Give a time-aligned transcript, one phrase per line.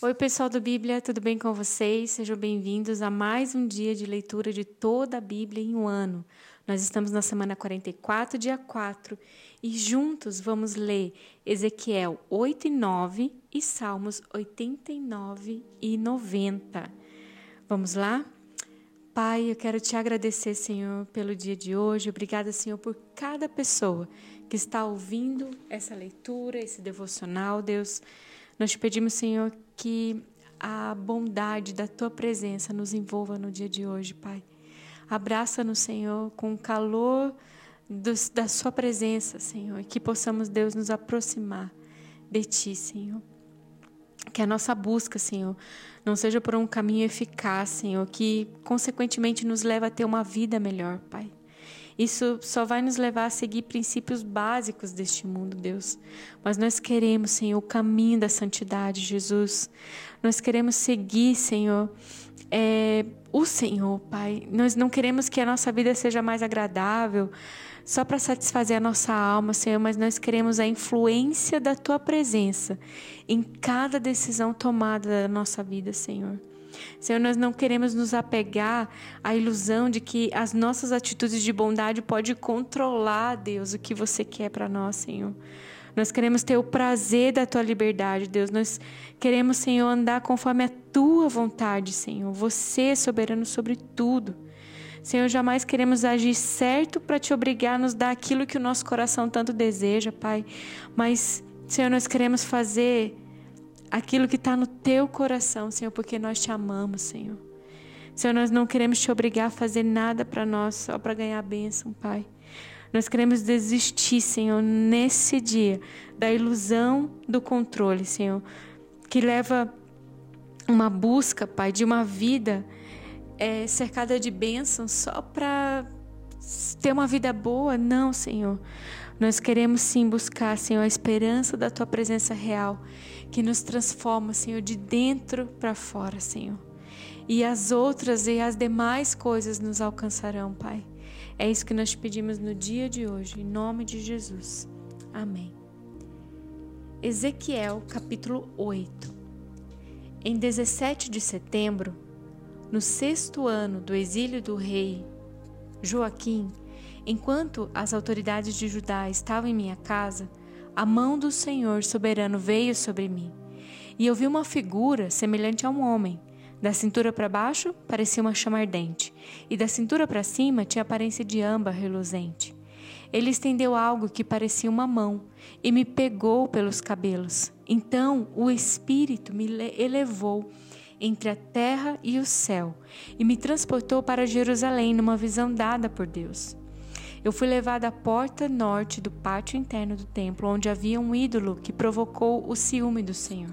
[0.00, 2.12] Oi, pessoal do Bíblia, tudo bem com vocês?
[2.12, 6.24] Sejam bem-vindos a mais um dia de leitura de toda a Bíblia em um ano.
[6.68, 9.18] Nós estamos na semana 44, dia 4,
[9.60, 11.12] e juntos vamos ler
[11.44, 16.92] Ezequiel 8 e 9 e Salmos 89 e 90.
[17.68, 18.24] Vamos lá?
[19.12, 22.08] Pai, eu quero te agradecer, Senhor, pelo dia de hoje.
[22.08, 24.08] Obrigada, Senhor, por cada pessoa
[24.48, 28.00] que está ouvindo essa leitura, esse devocional, Deus.
[28.58, 30.22] Nós te pedimos, Senhor, que
[30.58, 34.42] a bondade da tua presença nos envolva no dia de hoje, Pai.
[35.08, 37.34] Abraça-nos, Senhor, com o calor
[38.32, 41.72] da sua presença, Senhor, e que possamos, Deus, nos aproximar
[42.30, 43.22] de ti, Senhor.
[44.32, 45.56] Que a nossa busca, Senhor,
[46.04, 50.58] não seja por um caminho eficaz, Senhor, que consequentemente nos leva a ter uma vida
[50.58, 51.32] melhor, Pai.
[51.98, 55.98] Isso só vai nos levar a seguir princípios básicos deste mundo, Deus.
[56.44, 59.68] Mas nós queremos, Senhor, o caminho da santidade, Jesus.
[60.22, 61.90] Nós queremos seguir, Senhor,
[62.52, 64.46] é, o Senhor, Pai.
[64.48, 67.30] Nós não queremos que a nossa vida seja mais agradável
[67.84, 72.78] só para satisfazer a nossa alma, Senhor, mas nós queremos a influência da Tua presença
[73.26, 76.38] em cada decisão tomada da nossa vida, Senhor.
[77.00, 78.88] Senhor, nós não queremos nos apegar
[79.22, 84.24] à ilusão de que as nossas atitudes de bondade podem controlar, Deus, o que você
[84.24, 85.34] quer para nós, Senhor.
[85.98, 88.50] Nós queremos ter o prazer da tua liberdade, Deus.
[88.50, 88.80] Nós
[89.18, 92.32] queremos, Senhor, andar conforme a tua vontade, Senhor.
[92.32, 94.36] Você é soberano sobre tudo.
[95.02, 98.84] Senhor, jamais queremos agir certo para te obrigar a nos dar aquilo que o nosso
[98.84, 100.44] coração tanto deseja, Pai.
[100.94, 103.16] Mas, Senhor, nós queremos fazer
[103.90, 107.36] aquilo que está no teu coração, Senhor, porque nós te amamos, Senhor.
[108.14, 111.92] Senhor, nós não queremos te obrigar a fazer nada para nós só para ganhar bênção,
[111.92, 112.26] Pai.
[112.92, 115.80] Nós queremos desistir, Senhor, nesse dia
[116.18, 118.42] da ilusão do controle, Senhor,
[119.08, 119.72] que leva
[120.66, 122.64] uma busca, Pai, de uma vida
[123.38, 125.86] é, cercada de bênçãos só para
[126.80, 127.78] ter uma vida boa.
[127.78, 128.58] Não, Senhor.
[129.18, 132.80] Nós queremos sim buscar, Senhor, a esperança da tua presença real,
[133.30, 136.58] que nos transforma, Senhor, de dentro para fora, Senhor.
[137.28, 140.86] E as outras e as demais coisas nos alcançarão, Pai.
[141.36, 144.68] É isso que nós pedimos no dia de hoje, em nome de Jesus.
[145.12, 145.52] Amém.
[147.02, 149.14] Ezequiel, capítulo 8.
[150.24, 151.94] Em 17 de setembro,
[152.70, 155.04] no sexto ano do exílio do rei
[155.82, 156.50] Joaquim,
[157.10, 160.28] Enquanto as autoridades de Judá estavam em minha casa,
[160.76, 163.32] a mão do Senhor soberano veio sobre mim.
[163.98, 166.20] E eu vi uma figura semelhante a um homem.
[166.60, 169.14] Da cintura para baixo parecia uma chama ardente,
[169.48, 172.54] e da cintura para cima tinha aparência de âmbar reluzente.
[173.10, 175.22] Ele estendeu algo que parecia uma mão
[175.64, 177.50] e me pegou pelos cabelos.
[177.66, 179.46] Então o Espírito me
[179.78, 180.50] elevou
[181.00, 182.74] entre a terra e o céu
[183.18, 186.57] e me transportou para Jerusalém numa visão dada por Deus.
[187.28, 191.56] Eu fui levada à porta norte do pátio interno do templo, onde havia um ídolo
[191.56, 193.52] que provocou o ciúme do Senhor.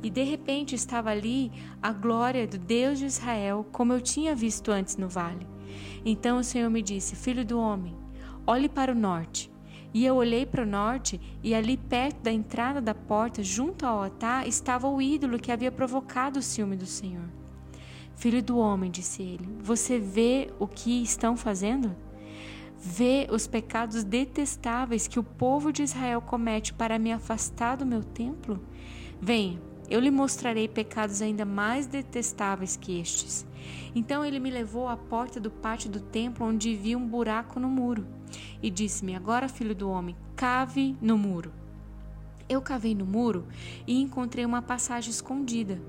[0.00, 1.50] E de repente estava ali
[1.82, 5.48] a glória do Deus de Israel, como eu tinha visto antes no vale.
[6.04, 7.92] Então o Senhor me disse: Filho do homem,
[8.46, 9.50] olhe para o norte.
[9.92, 14.04] E eu olhei para o norte, e ali perto da entrada da porta, junto ao
[14.04, 17.28] altar, estava o ídolo que havia provocado o ciúme do Senhor.
[18.14, 21.96] Filho do homem, disse ele, você vê o que estão fazendo?
[22.84, 28.02] Vê os pecados detestáveis que o povo de Israel comete para me afastar do meu
[28.02, 28.60] templo?
[29.20, 29.56] Venha,
[29.88, 33.46] eu lhe mostrarei pecados ainda mais detestáveis que estes.
[33.94, 37.68] Então ele me levou à porta do pátio do templo, onde vi um buraco no
[37.68, 38.04] muro,
[38.60, 41.52] e disse-me: Agora, filho do homem, cave no muro.
[42.48, 43.46] Eu cavei no muro
[43.86, 45.80] e encontrei uma passagem escondida.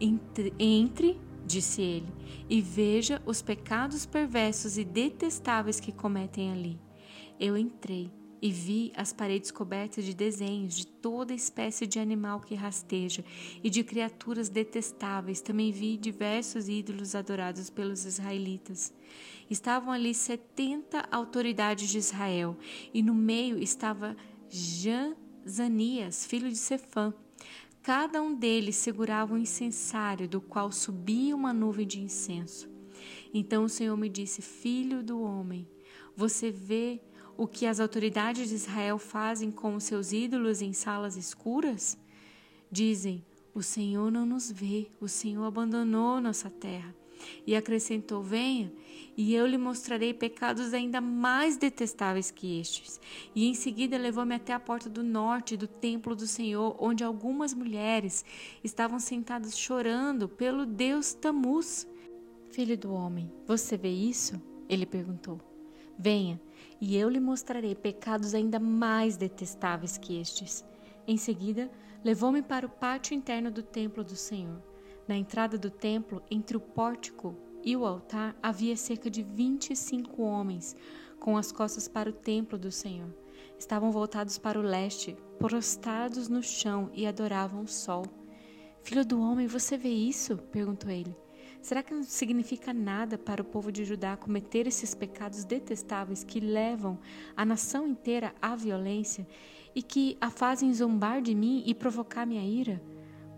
[0.00, 1.16] Entre, entre
[1.50, 2.12] disse ele,
[2.48, 6.80] e veja os pecados perversos e detestáveis que cometem ali.
[7.38, 8.10] Eu entrei
[8.42, 13.24] e vi as paredes cobertas de desenhos de toda espécie de animal que rasteja
[13.62, 15.40] e de criaturas detestáveis.
[15.40, 18.92] Também vi diversos ídolos adorados pelos israelitas.
[19.50, 22.56] Estavam ali setenta autoridades de Israel,
[22.94, 24.16] e no meio estava
[24.48, 27.12] Janzanias, filho de Sefã
[27.82, 32.68] Cada um deles segurava um incensário, do qual subia uma nuvem de incenso.
[33.32, 35.66] Então o Senhor me disse: Filho do homem,
[36.14, 37.00] você vê
[37.36, 41.96] o que as autoridades de Israel fazem com os seus ídolos em salas escuras?
[42.70, 43.24] Dizem:
[43.54, 46.94] O Senhor não nos vê, o Senhor abandonou nossa terra.
[47.46, 48.70] E acrescentou: Venha,
[49.20, 52.98] e eu lhe mostrarei pecados ainda mais detestáveis que estes.
[53.34, 57.52] E em seguida levou-me até a porta do norte do templo do Senhor, onde algumas
[57.52, 58.24] mulheres
[58.64, 61.86] estavam sentadas chorando pelo deus Tamuz.
[62.50, 64.40] Filho do homem, você vê isso?
[64.66, 65.38] Ele perguntou.
[65.98, 66.40] Venha,
[66.80, 70.64] e eu lhe mostrarei pecados ainda mais detestáveis que estes.
[71.06, 71.70] Em seguida,
[72.02, 74.62] levou-me para o pátio interno do templo do Senhor.
[75.06, 79.76] Na entrada do templo, entre o pórtico e o altar, havia cerca de vinte e
[79.76, 80.74] cinco homens,
[81.18, 83.14] com as costas para o templo do Senhor.
[83.58, 88.04] Estavam voltados para o leste, prostrados no chão e adoravam o sol.
[88.82, 90.38] Filho do homem, você vê isso?
[90.50, 91.14] perguntou ele.
[91.60, 96.40] Será que não significa nada para o povo de Judá cometer esses pecados detestáveis que
[96.40, 96.98] levam
[97.36, 99.26] a nação inteira à violência
[99.74, 102.82] e que a fazem zombar de mim e provocar minha ira?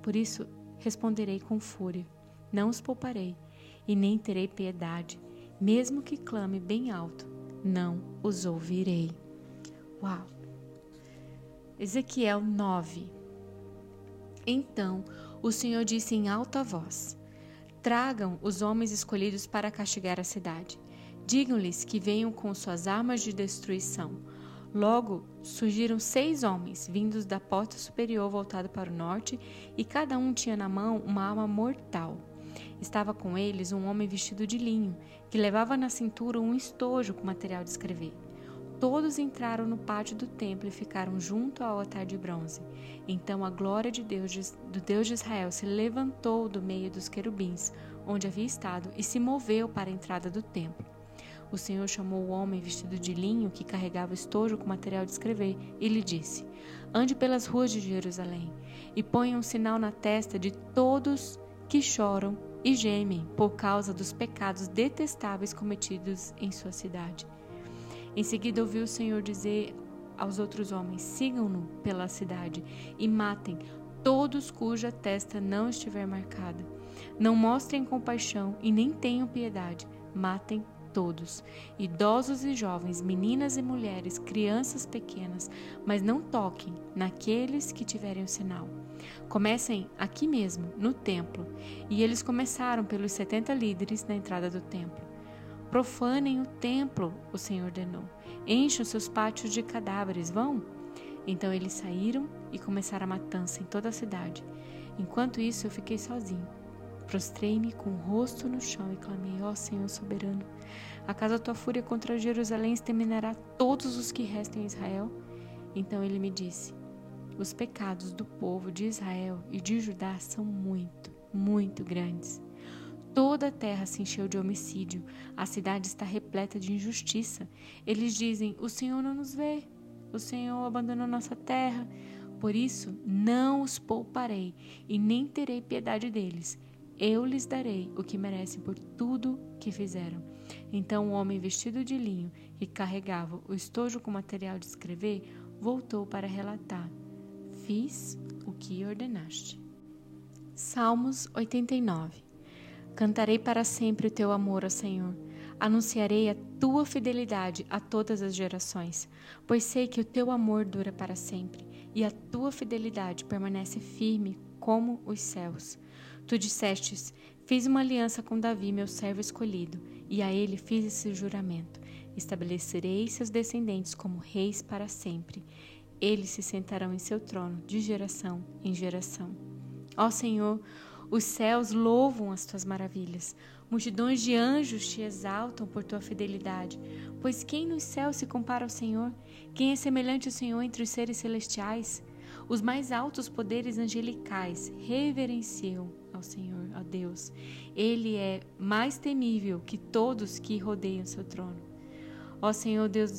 [0.00, 0.46] Por isso
[0.78, 2.06] responderei com fúria:
[2.52, 3.36] Não os pouparei
[3.86, 5.20] e nem terei piedade,
[5.60, 7.26] mesmo que clame bem alto,
[7.64, 9.10] não os ouvirei.
[10.02, 10.26] Uau!
[11.78, 13.10] Ezequiel 9
[14.46, 15.04] Então
[15.42, 17.18] o Senhor disse em alta voz:
[17.82, 20.78] Tragam os homens escolhidos para castigar a cidade.
[21.26, 24.20] Digam-lhes que venham com suas armas de destruição.
[24.74, 29.38] Logo surgiram seis homens, vindos da porta superior voltada para o norte,
[29.76, 32.16] e cada um tinha na mão uma arma mortal.
[32.80, 34.96] Estava com eles um homem vestido de linho,
[35.30, 38.12] que levava na cintura um estojo com material de escrever.
[38.80, 42.60] Todos entraram no pátio do templo e ficaram junto ao altar de bronze.
[43.06, 47.72] Então a glória de Deus, do Deus de Israel se levantou do meio dos querubins,
[48.06, 50.84] onde havia estado, e se moveu para a entrada do templo.
[51.52, 55.12] O Senhor chamou o homem vestido de linho que carregava o estojo com material de
[55.12, 56.46] escrever e lhe disse:
[56.94, 58.50] Ande pelas ruas de Jerusalém
[58.96, 61.38] e ponha um sinal na testa de todos
[61.72, 67.26] que choram e gemem por causa dos pecados detestáveis cometidos em sua cidade.
[68.14, 69.74] Em seguida ouviu o Senhor dizer
[70.18, 72.62] aos outros homens: sigam-no pela cidade
[72.98, 73.58] e matem
[74.04, 76.62] todos cuja testa não estiver marcada.
[77.18, 79.88] Não mostrem compaixão e nem tenham piedade.
[80.14, 81.42] Matem todos,
[81.78, 85.50] idosos e jovens, meninas e mulheres, crianças pequenas,
[85.86, 88.68] mas não toquem naqueles que tiverem o sinal.
[89.28, 91.46] Comecem aqui mesmo, no templo.
[91.88, 95.02] E eles começaram pelos setenta líderes na entrada do templo.
[95.70, 98.04] Profanem o templo, o Senhor ordenou.
[98.46, 100.62] Enchem os seus pátios de cadáveres, vão?
[101.26, 104.44] Então eles saíram e começaram a matança em toda a cidade.
[104.98, 106.46] Enquanto isso, eu fiquei sozinho.
[107.06, 110.44] Prostrei-me com o rosto no chão e clamei: Ó oh, Senhor soberano,
[111.06, 115.10] acaso a tua fúria contra Jerusalém exterminará todos os que restam em Israel?
[115.74, 116.74] Então ele me disse:
[117.38, 122.40] Os pecados do povo de Israel e de Judá são muito, muito grandes.
[123.14, 125.04] Toda a terra se encheu de homicídio,
[125.36, 127.48] a cidade está repleta de injustiça.
[127.86, 129.64] Eles dizem: O Senhor não nos vê,
[130.12, 131.86] o Senhor abandonou nossa terra.
[132.40, 134.54] Por isso, não os pouparei
[134.88, 136.58] e nem terei piedade deles.
[136.98, 140.22] Eu lhes darei o que merecem por tudo que fizeram.
[140.72, 145.22] Então o homem vestido de linho, que carregava o estojo com material de escrever,
[145.60, 146.90] voltou para relatar:
[147.64, 149.60] Fiz o que ordenaste.
[150.52, 152.24] Salmos 89
[152.96, 155.14] Cantarei para sempre o teu amor, ó Senhor.
[155.60, 159.08] Anunciarei a tua fidelidade a todas as gerações,
[159.46, 161.64] pois sei que o teu amor dura para sempre
[161.94, 165.78] e a tua fidelidade permanece firme como os céus.
[166.26, 167.14] Tu dissestes:
[167.46, 171.80] Fiz uma aliança com Davi, meu servo escolhido, e a ele fiz esse juramento:
[172.16, 175.44] Estabelecerei seus descendentes como reis para sempre.
[176.02, 179.30] Eles se sentarão em seu trono de geração em geração.
[179.96, 180.60] Ó Senhor,
[181.08, 183.36] os céus louvam as tuas maravilhas.
[183.70, 186.76] Multidões de anjos te exaltam por tua fidelidade.
[187.20, 189.14] Pois quem nos céus se compara ao Senhor?
[189.54, 192.02] Quem é semelhante ao Senhor entre os seres celestiais?
[192.48, 197.32] Os mais altos poderes angelicais reverenciam ao Senhor, a Deus.
[197.76, 201.71] Ele é mais temível que todos que rodeiam seu trono.
[202.44, 203.12] Ó Senhor Deus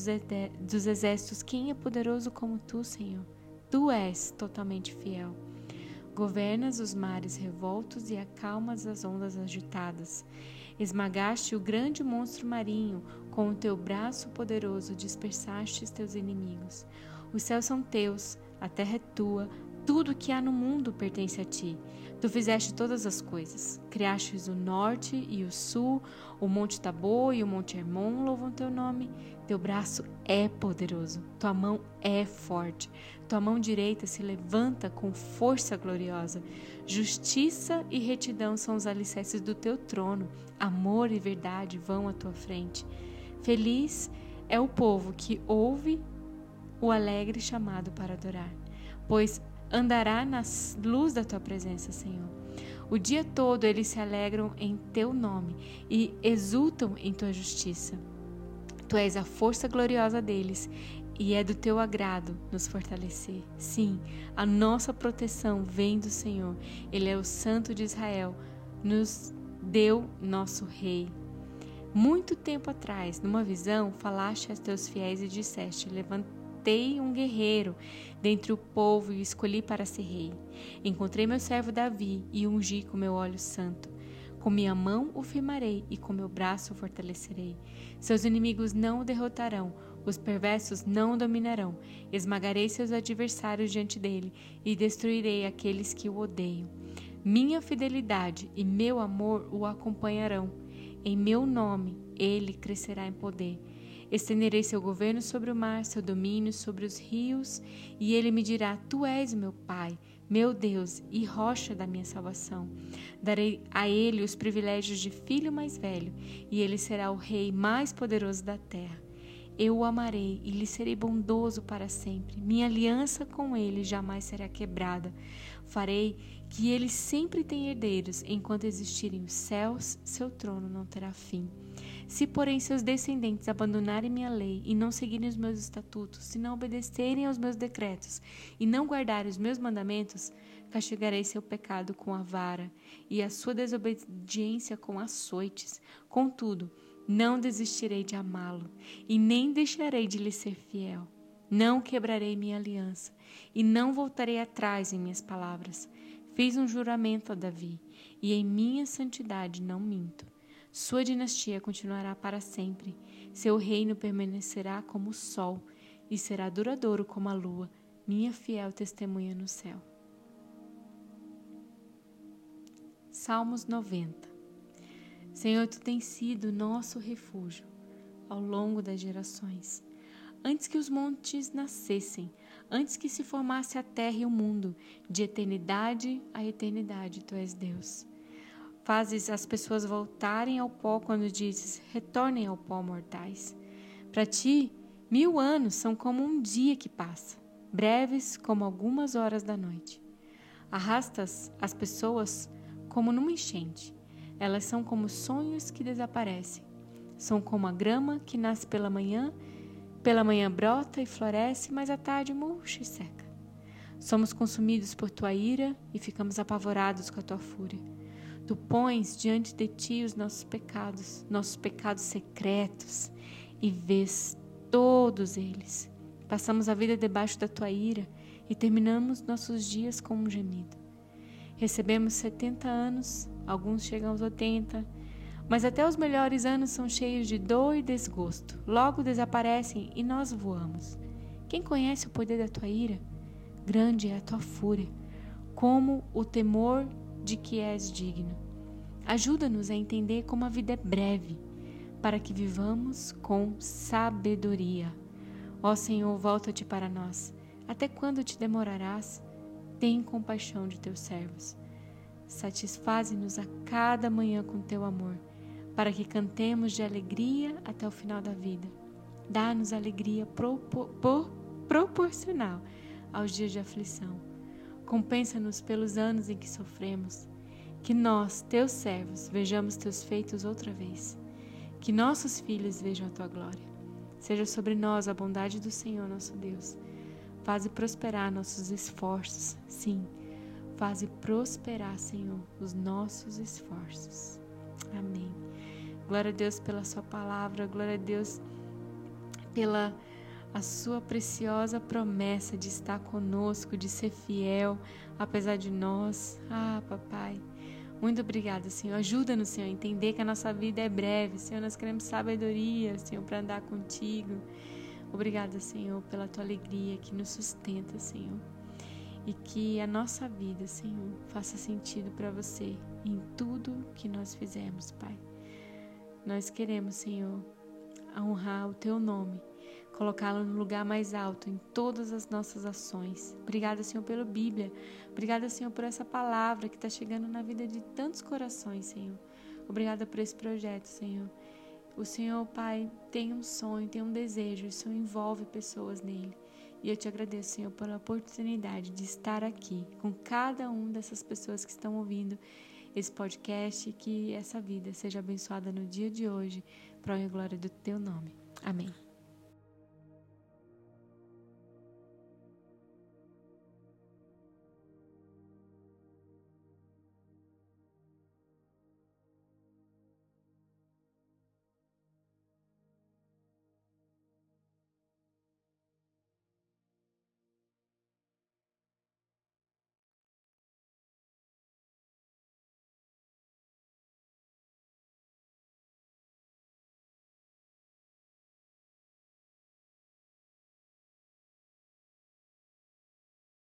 [0.60, 3.26] dos exércitos, quem é poderoso como tu, Senhor?
[3.72, 5.34] Tu és totalmente fiel.
[6.14, 10.26] Governas os mares revoltos e acalmas as ondas agitadas.
[10.78, 13.02] Esmagaste o grande monstro marinho,
[13.32, 16.86] com o teu braço poderoso dispersaste teus inimigos.
[17.32, 19.48] Os céus são teus, a terra é tua,
[19.86, 21.78] Tudo que há no mundo pertence a ti.
[22.22, 23.82] Tu fizeste todas as coisas.
[23.90, 26.02] Criastes o norte e o sul,
[26.40, 29.10] o monte Tabor e o monte Hermon louvam teu nome.
[29.46, 32.90] Teu braço é poderoso, tua mão é forte.
[33.28, 36.42] Tua mão direita se levanta com força gloriosa.
[36.88, 40.30] Justiça e retidão são os alicerces do teu trono.
[40.58, 42.86] Amor e verdade vão à tua frente.
[43.42, 44.10] Feliz
[44.48, 46.00] é o povo que ouve
[46.80, 48.54] o alegre chamado para adorar,
[49.08, 49.42] pois
[49.74, 50.44] andará na
[50.84, 52.30] luz da tua presença, Senhor.
[52.90, 55.56] O dia todo eles se alegram em teu nome
[55.90, 57.98] e exultam em tua justiça.
[58.88, 60.70] Tu és a força gloriosa deles
[61.20, 63.42] e é do teu agrado nos fortalecer.
[63.58, 64.00] Sim,
[64.36, 66.56] a nossa proteção vem do Senhor.
[66.92, 68.36] Ele é o Santo de Israel,
[68.84, 71.08] nos deu nosso Rei.
[71.94, 77.76] Muito tempo atrás, numa visão, falaste a teus fiéis e disseste: Levanta levantei um guerreiro
[78.22, 80.34] dentre o povo e o escolhi para ser rei.
[80.84, 83.90] Encontrei meu servo Davi e ungi com meu óleo santo.
[84.40, 87.58] Com minha mão o firmarei e com meu braço o fortalecerei.
[88.00, 89.74] Seus inimigos não o derrotarão,
[90.06, 91.78] os perversos não o dominarão.
[92.12, 94.32] Esmagarei seus adversários diante dele
[94.64, 96.70] e destruirei aqueles que o odeiam.
[97.26, 100.50] Minha fidelidade e meu amor o acompanharão.
[101.04, 103.60] Em meu nome ele crescerá em poder.
[104.14, 107.64] Estenderei seu governo sobre o mar, seu domínio sobre os rios,
[108.00, 109.98] e ele me dirá: Tu és meu Pai,
[110.30, 112.70] meu Deus e rocha da minha salvação.
[113.24, 116.14] Darei a ele os privilégios de filho mais velho,
[116.52, 119.02] e ele será o rei mais poderoso da terra.
[119.58, 122.40] Eu o amarei e lhe serei bondoso para sempre.
[122.40, 125.12] Minha aliança com ele jamais será quebrada.
[125.66, 126.16] Farei
[126.50, 128.24] que ele sempre tenha herdeiros.
[128.28, 131.50] Enquanto existirem os céus, seu trono não terá fim.
[132.14, 136.54] Se, porém, seus descendentes abandonarem minha lei e não seguirem os meus estatutos, se não
[136.54, 138.22] obedecerem aos meus decretos
[138.60, 140.32] e não guardarem os meus mandamentos,
[140.70, 142.72] castigarei seu pecado com a vara
[143.10, 145.82] e a sua desobediência com açoites.
[146.08, 146.70] Contudo,
[147.08, 148.70] não desistirei de amá-lo
[149.10, 151.08] e nem deixarei de lhe ser fiel.
[151.50, 153.12] Não quebrarei minha aliança
[153.56, 155.90] e não voltarei atrás em minhas palavras.
[156.36, 157.82] Fiz um juramento a Davi
[158.22, 160.33] e em minha santidade não minto.
[160.74, 162.98] Sua dinastia continuará para sempre.
[163.32, 165.62] Seu reino permanecerá como o sol
[166.10, 167.70] e será duradouro como a lua,
[168.08, 169.80] minha fiel testemunha no céu.
[173.12, 174.28] Salmos 90
[175.32, 177.68] Senhor, tu tens sido nosso refúgio
[178.28, 179.84] ao longo das gerações.
[180.44, 182.34] Antes que os montes nascessem,
[182.70, 184.76] antes que se formasse a terra e o mundo,
[185.08, 188.08] de eternidade a eternidade, tu és Deus.
[188.84, 193.56] Fazes as pessoas voltarem ao pó quando dizes: retornem ao pó, mortais.
[194.12, 194.74] Para ti,
[195.10, 197.38] mil anos são como um dia que passa,
[197.72, 200.02] breves como algumas horas da noite.
[200.70, 202.50] Arrastas as pessoas
[202.90, 203.96] como numa enchente.
[204.38, 206.64] Elas são como sonhos que desaparecem.
[207.18, 209.34] São como a grama que nasce pela manhã,
[210.02, 213.24] pela manhã brota e floresce, mas à tarde murcha e seca.
[213.98, 217.93] Somos consumidos por tua ira e ficamos apavorados com a tua fúria.
[218.46, 223.12] Tu pões diante de ti os nossos pecados, nossos pecados secretos,
[223.62, 224.38] e vês
[224.70, 225.90] todos eles.
[226.28, 228.08] Passamos a vida debaixo da tua ira
[228.50, 230.76] e terminamos nossos dias com um gemido.
[231.56, 234.86] Recebemos 70 anos, alguns chegam aos 80,
[235.48, 238.60] mas até os melhores anos são cheios de dor e desgosto.
[238.68, 240.98] Logo desaparecem e nós voamos.
[241.48, 243.00] Quem conhece o poder da tua ira?
[243.66, 244.90] Grande é a tua fúria,
[245.56, 246.86] como o temor
[247.24, 248.36] de que és digno.
[249.06, 251.38] Ajuda-nos a entender como a vida é breve,
[252.02, 254.94] para que vivamos com sabedoria.
[255.62, 257.34] Ó Senhor, volta-te para nós.
[257.68, 259.24] Até quando te demorarás?
[259.80, 261.56] Tem compaixão de teus servos.
[262.28, 265.18] Satisfaze-nos a cada manhã com teu amor,
[265.76, 268.68] para que cantemos de alegria até o final da vida.
[269.30, 270.28] Dá-nos alegria
[271.68, 272.62] proporcional
[273.14, 274.33] aos dias de aflição
[274.86, 277.28] Compensa-nos pelos anos em que sofremos.
[277.82, 281.18] Que nós, teus servos, vejamos teus feitos outra vez.
[281.82, 283.74] Que nossos filhos vejam a tua glória.
[284.20, 286.78] Seja sobre nós a bondade do Senhor, nosso Deus.
[287.44, 289.58] Faze prosperar nossos esforços.
[289.68, 290.08] Sim,
[290.78, 294.40] faze prosperar, Senhor, os nossos esforços.
[294.98, 295.30] Amém.
[296.08, 297.68] Glória a Deus pela Sua palavra.
[297.68, 298.42] Glória a Deus
[299.54, 299.94] pela
[300.54, 304.78] a sua preciosa promessa de estar conosco, de ser fiel,
[305.18, 306.40] apesar de nós.
[306.50, 307.42] Ah, papai,
[308.02, 308.96] muito obrigada, Senhor.
[308.96, 311.40] Ajuda-nos, Senhor, a entender que a nossa vida é breve.
[311.40, 314.36] Senhor, nós queremos sabedoria, Senhor, para andar contigo.
[315.12, 318.40] Obrigada, Senhor, pela tua alegria que nos sustenta, Senhor.
[319.26, 324.92] e que a nossa vida, Senhor, faça sentido para você em tudo que nós fizemos,
[324.94, 325.18] Pai.
[326.26, 327.44] Nós queremos, Senhor,
[328.18, 329.42] honrar o teu nome,
[329.94, 333.36] colocá-lo no lugar mais alto em todas as nossas ações.
[333.42, 334.72] Obrigada, Senhor, pela Bíblia.
[335.12, 339.18] Obrigada, Senhor, por essa palavra que está chegando na vida de tantos corações, Senhor.
[339.70, 341.30] Obrigada por esse projeto, Senhor.
[341.96, 346.36] O Senhor, Pai, tem um sonho, tem um desejo, isso envolve pessoas nele.
[346.82, 351.64] E eu te agradeço, Senhor, pela oportunidade de estar aqui com cada uma dessas pessoas
[351.64, 352.38] que estão ouvindo
[352.96, 356.64] esse podcast e que essa vida seja abençoada no dia de hoje,
[357.02, 358.36] para a glória do teu nome.
[358.64, 359.03] Amém.